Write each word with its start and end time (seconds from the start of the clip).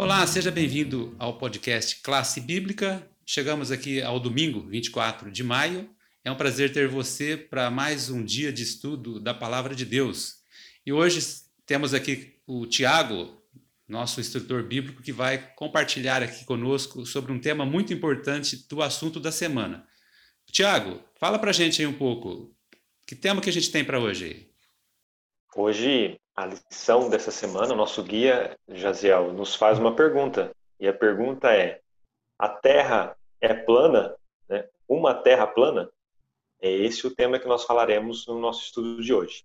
Olá, 0.00 0.26
seja 0.26 0.50
bem-vindo 0.50 1.14
ao 1.18 1.36
podcast 1.36 2.00
Classe 2.00 2.40
Bíblica. 2.40 3.06
Chegamos 3.26 3.70
aqui 3.70 4.00
ao 4.00 4.18
domingo, 4.18 4.66
24 4.66 5.30
de 5.30 5.44
maio. 5.44 5.90
É 6.24 6.32
um 6.32 6.36
prazer 6.36 6.72
ter 6.72 6.88
você 6.88 7.36
para 7.36 7.70
mais 7.70 8.08
um 8.08 8.24
dia 8.24 8.50
de 8.50 8.62
estudo 8.62 9.20
da 9.20 9.34
Palavra 9.34 9.74
de 9.74 9.84
Deus. 9.84 10.36
E 10.86 10.90
hoje 10.90 11.20
temos 11.66 11.92
aqui 11.92 12.34
o 12.46 12.64
Tiago, 12.64 13.42
nosso 13.86 14.22
instrutor 14.22 14.62
bíblico, 14.62 15.02
que 15.02 15.12
vai 15.12 15.36
compartilhar 15.54 16.22
aqui 16.22 16.46
conosco 16.46 17.04
sobre 17.04 17.30
um 17.30 17.38
tema 17.38 17.66
muito 17.66 17.92
importante 17.92 18.66
do 18.70 18.80
assunto 18.80 19.20
da 19.20 19.30
semana. 19.30 19.86
Tiago, 20.50 20.98
fala 21.16 21.38
para 21.38 21.50
a 21.50 21.52
gente 21.52 21.82
aí 21.82 21.86
um 21.86 21.98
pouco. 21.98 22.56
Que 23.06 23.14
tema 23.14 23.42
que 23.42 23.50
a 23.50 23.52
gente 23.52 23.70
tem 23.70 23.84
para 23.84 24.00
hoje? 24.00 24.48
Hoje, 25.54 26.18
a 26.36 26.46
lição 26.46 27.10
dessa 27.10 27.30
semana, 27.30 27.74
o 27.74 27.76
nosso 27.76 28.02
guia, 28.02 28.56
Jaziel, 28.68 29.32
nos 29.32 29.54
faz 29.54 29.78
uma 29.78 29.94
pergunta. 29.94 30.54
E 30.78 30.88
a 30.88 30.92
pergunta 30.92 31.52
é: 31.52 31.80
a 32.38 32.48
Terra 32.48 33.16
é 33.40 33.52
plana? 33.52 34.14
Né? 34.48 34.66
Uma 34.88 35.14
Terra 35.14 35.46
plana? 35.46 35.90
É 36.62 36.70
esse 36.70 37.06
o 37.06 37.10
tema 37.10 37.38
que 37.38 37.48
nós 37.48 37.64
falaremos 37.64 38.26
no 38.26 38.38
nosso 38.38 38.64
estudo 38.64 39.02
de 39.02 39.12
hoje. 39.12 39.44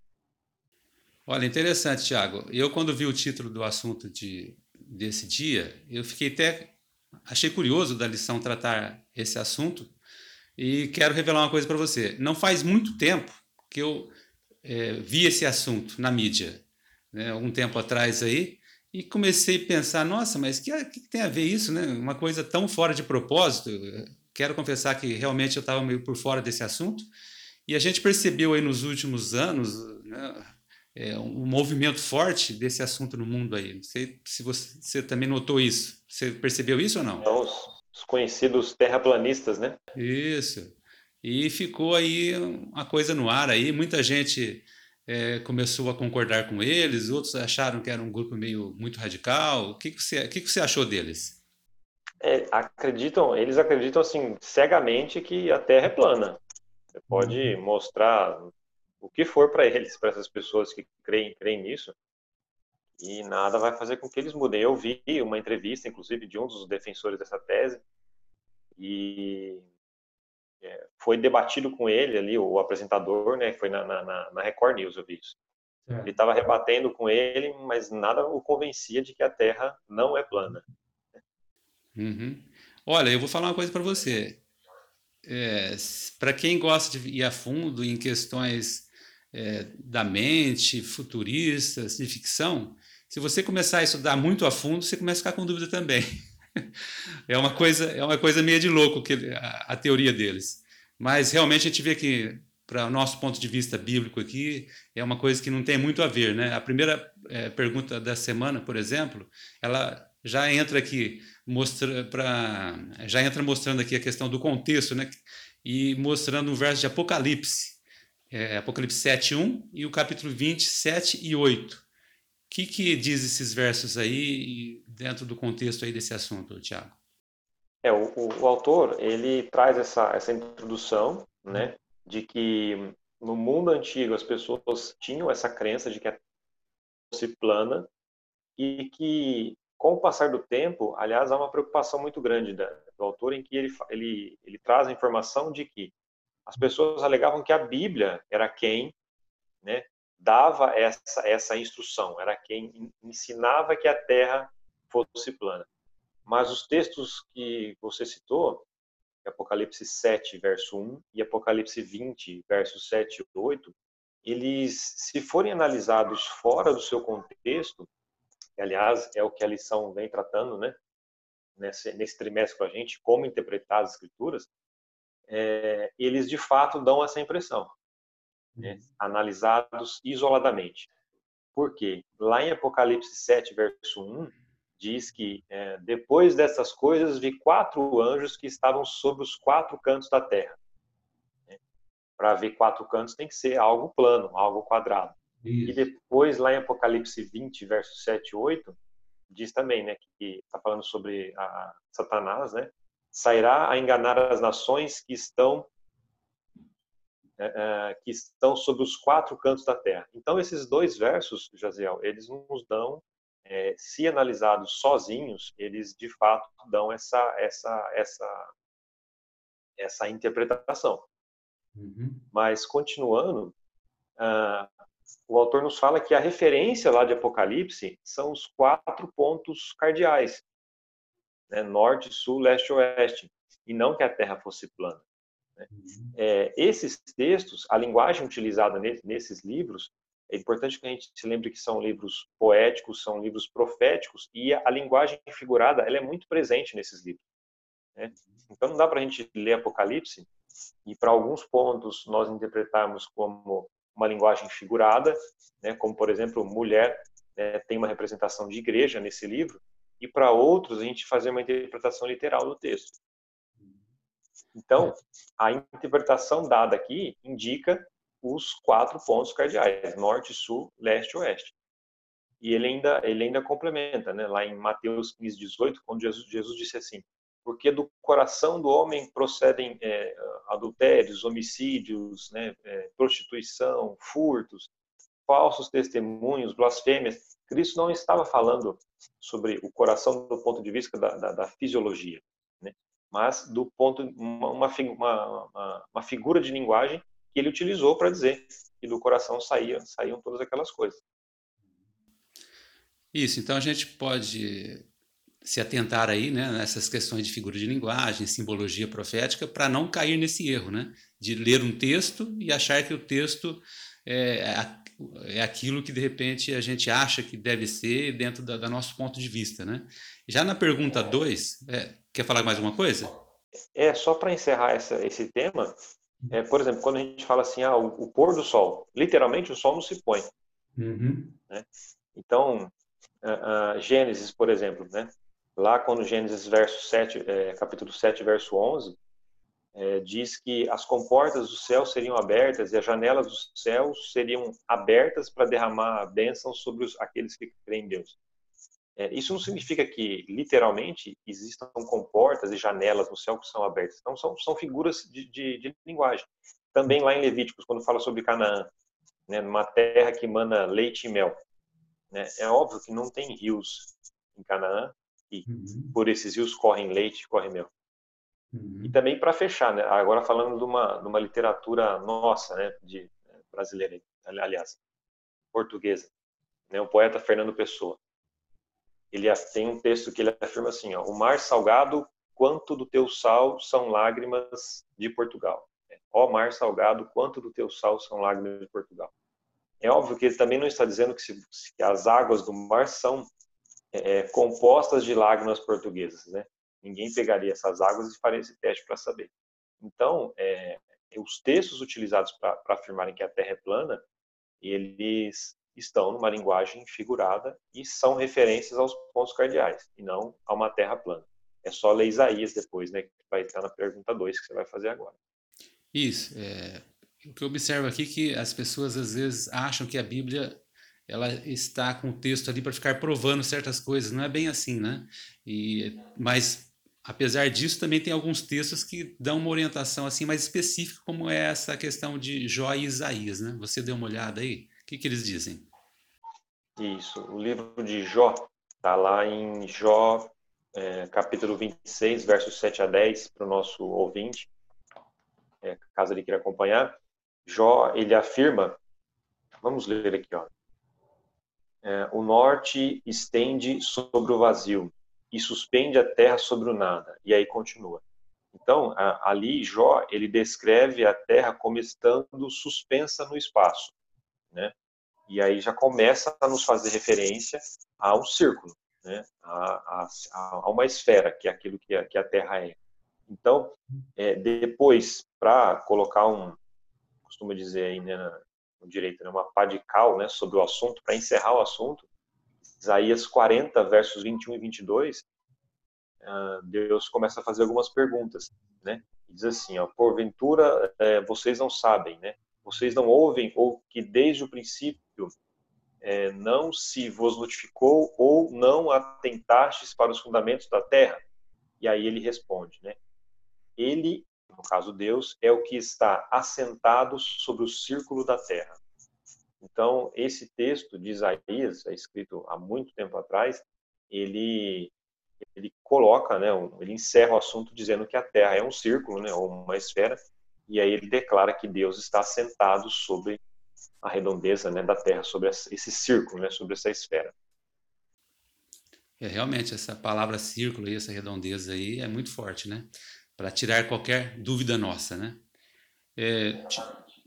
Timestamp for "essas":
60.09-60.27, 397.51-397.81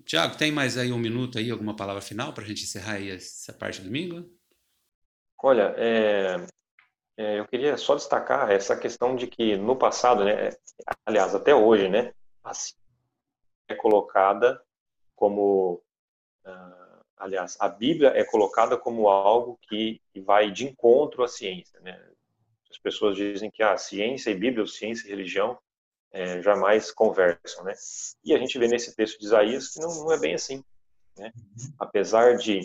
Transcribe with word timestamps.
Tiago, 0.08 0.38
tem 0.38 0.50
mais 0.50 0.78
aí 0.78 0.90
um 0.90 0.98
minuto 0.98 1.36
aí, 1.36 1.50
alguma 1.50 1.76
palavra 1.76 2.00
final 2.00 2.32
para 2.32 2.42
a 2.42 2.46
gente 2.46 2.62
encerrar 2.62 2.94
aí 2.94 3.10
essa 3.10 3.52
parte 3.52 3.82
do 3.82 3.84
domingo? 3.84 4.26
Olha, 5.42 5.74
é, 5.76 6.36
é, 7.18 7.38
eu 7.38 7.46
queria 7.46 7.76
só 7.76 7.94
destacar 7.94 8.50
essa 8.50 8.74
questão 8.74 9.14
de 9.14 9.26
que 9.26 9.54
no 9.58 9.76
passado, 9.76 10.24
né, 10.24 10.48
aliás, 11.04 11.34
até 11.34 11.54
hoje, 11.54 11.90
né, 11.90 12.14
a 12.42 12.52
é 13.68 13.74
colocada 13.74 14.58
como, 15.14 15.82
uh, 16.46 17.04
aliás, 17.18 17.58
a 17.60 17.68
Bíblia 17.68 18.08
é 18.16 18.24
colocada 18.24 18.78
como 18.78 19.10
algo 19.10 19.58
que, 19.68 20.00
que 20.10 20.22
vai 20.22 20.50
de 20.50 20.64
encontro 20.64 21.22
à 21.22 21.28
ciência, 21.28 21.78
né? 21.80 22.02
As 22.70 22.78
pessoas 22.78 23.14
dizem 23.14 23.50
que 23.50 23.62
a 23.62 23.72
ah, 23.72 23.76
ciência 23.76 24.30
e 24.30 24.34
Bíblia, 24.34 24.62
ou 24.62 24.66
ciência 24.66 25.06
e 25.06 25.10
religião, 25.10 25.58
é, 26.12 26.40
jamais 26.42 26.90
conversam, 26.90 27.64
né? 27.64 27.74
E 28.24 28.34
a 28.34 28.38
gente 28.38 28.58
vê 28.58 28.66
nesse 28.66 28.94
texto 28.94 29.18
de 29.18 29.26
Isaías 29.26 29.68
que 29.68 29.80
não, 29.80 30.04
não 30.04 30.12
é 30.12 30.18
bem 30.18 30.34
assim, 30.34 30.64
né? 31.16 31.32
Apesar 31.78 32.36
de 32.36 32.60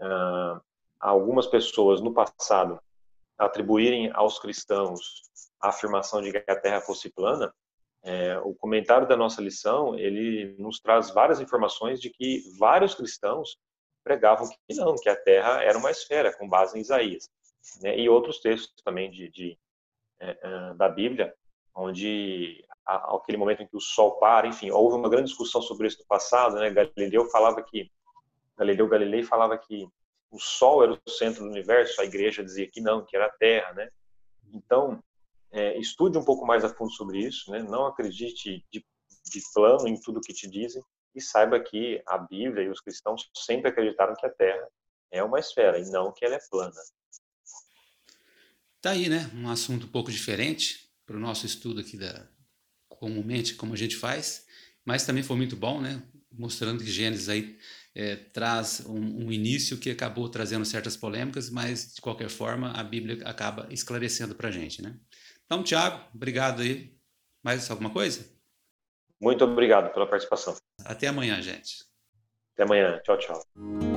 uh, 0.00 0.60
algumas 1.00 1.46
pessoas 1.46 2.00
no 2.00 2.12
passado 2.12 2.80
atribuírem 3.38 4.10
aos 4.12 4.38
cristãos 4.38 5.22
a 5.60 5.68
afirmação 5.68 6.20
de 6.20 6.30
que 6.30 6.50
a 6.50 6.60
Terra 6.60 6.80
fosse 6.80 7.10
plana, 7.10 7.52
é, 8.02 8.38
o 8.40 8.54
comentário 8.54 9.08
da 9.08 9.16
nossa 9.16 9.40
lição 9.40 9.98
ele 9.98 10.54
nos 10.58 10.78
traz 10.78 11.10
várias 11.10 11.40
informações 11.40 11.98
de 12.00 12.10
que 12.10 12.42
vários 12.58 12.94
cristãos 12.94 13.56
pregavam 14.04 14.46
que 14.46 14.76
não, 14.76 14.94
que 14.94 15.08
a 15.08 15.16
Terra 15.16 15.62
era 15.62 15.78
uma 15.78 15.90
esfera, 15.90 16.36
com 16.36 16.46
base 16.46 16.76
em 16.76 16.82
Isaías, 16.82 17.30
né? 17.80 17.98
e 17.98 18.06
outros 18.06 18.40
textos 18.40 18.74
também 18.84 19.10
de, 19.10 19.30
de 19.30 19.58
é, 20.20 20.38
é 20.42 20.74
da 20.74 20.86
Bíblia, 20.86 21.34
onde 21.74 22.62
aquele 22.86 23.38
momento 23.38 23.62
em 23.62 23.66
que 23.66 23.76
o 23.76 23.80
Sol 23.80 24.18
para, 24.18 24.46
enfim, 24.46 24.70
houve 24.70 24.96
uma 24.96 25.08
grande 25.08 25.28
discussão 25.28 25.62
sobre 25.62 25.86
isso 25.86 25.98
no 25.98 26.06
passado, 26.06 26.56
né? 26.56 26.70
Galileu 26.70 27.28
falava 27.30 27.62
que 27.62 27.90
Galileu 28.56 28.88
Galilei 28.88 29.22
falava 29.22 29.56
que 29.58 29.88
o 30.30 30.38
Sol 30.38 30.82
era 30.82 30.92
o 30.92 31.10
centro 31.10 31.44
do 31.44 31.50
universo, 31.50 32.00
a 32.00 32.04
Igreja 32.04 32.44
dizia 32.44 32.68
que 32.70 32.80
não, 32.80 33.04
que 33.04 33.16
era 33.16 33.26
a 33.26 33.30
Terra, 33.30 33.72
né? 33.72 33.88
Então 34.52 35.02
é, 35.54 35.78
estude 35.78 36.18
um 36.18 36.24
pouco 36.24 36.44
mais 36.44 36.64
a 36.64 36.68
fundo 36.68 36.92
sobre 36.92 37.20
isso, 37.20 37.50
né? 37.50 37.62
não 37.62 37.86
acredite 37.86 38.64
de, 38.72 38.84
de 39.24 39.40
plano 39.54 39.86
em 39.86 40.00
tudo 40.00 40.20
que 40.20 40.34
te 40.34 40.50
dizem 40.50 40.82
e 41.14 41.20
saiba 41.20 41.60
que 41.60 42.02
a 42.06 42.18
Bíblia 42.18 42.64
e 42.64 42.68
os 42.68 42.80
cristãos 42.80 43.30
sempre 43.36 43.70
acreditaram 43.70 44.14
que 44.16 44.26
a 44.26 44.30
Terra 44.30 44.68
é 45.12 45.22
uma 45.22 45.38
esfera 45.38 45.78
e 45.78 45.88
não 45.90 46.12
que 46.12 46.24
ela 46.24 46.34
é 46.34 46.40
plana. 46.50 46.74
Tá 48.80 48.90
aí, 48.90 49.08
né? 49.08 49.30
Um 49.32 49.48
assunto 49.48 49.86
um 49.86 49.90
pouco 49.90 50.10
diferente 50.10 50.90
para 51.06 51.16
o 51.16 51.20
nosso 51.20 51.46
estudo 51.46 51.80
aqui 51.80 51.96
da 51.96 52.26
comumente 52.98 53.54
como 53.54 53.74
a 53.74 53.76
gente 53.76 53.96
faz, 53.96 54.46
mas 54.84 55.04
também 55.04 55.22
foi 55.22 55.36
muito 55.36 55.56
bom, 55.56 55.80
né? 55.80 56.02
Mostrando 56.32 56.82
que 56.82 56.90
Gênesis 56.90 57.28
aí 57.28 57.58
é, 57.94 58.16
traz 58.16 58.84
um, 58.86 59.26
um, 59.26 59.32
início 59.32 59.78
que 59.78 59.90
acabou 59.90 60.28
trazendo 60.28 60.64
certas 60.64 60.96
polêmicas, 60.96 61.48
mas 61.48 61.94
de 61.94 62.00
qualquer 62.00 62.28
forma 62.28 62.72
a 62.72 62.82
Bíblia 62.82 63.22
acaba 63.24 63.68
esclarecendo 63.70 64.34
para 64.34 64.48
a 64.48 64.52
gente, 64.52 64.82
né? 64.82 64.96
Então, 65.46 65.62
Tiago, 65.62 66.04
obrigado 66.14 66.62
aí. 66.62 66.94
Mais 67.42 67.70
alguma 67.70 67.90
coisa? 67.90 68.26
Muito 69.20 69.44
obrigado 69.44 69.92
pela 69.92 70.06
participação. 70.06 70.56
Até 70.84 71.06
amanhã, 71.06 71.40
gente. 71.40 71.84
Até 72.54 72.64
amanhã. 72.64 73.00
Tchau, 73.04 73.18
tchau. 73.18 73.93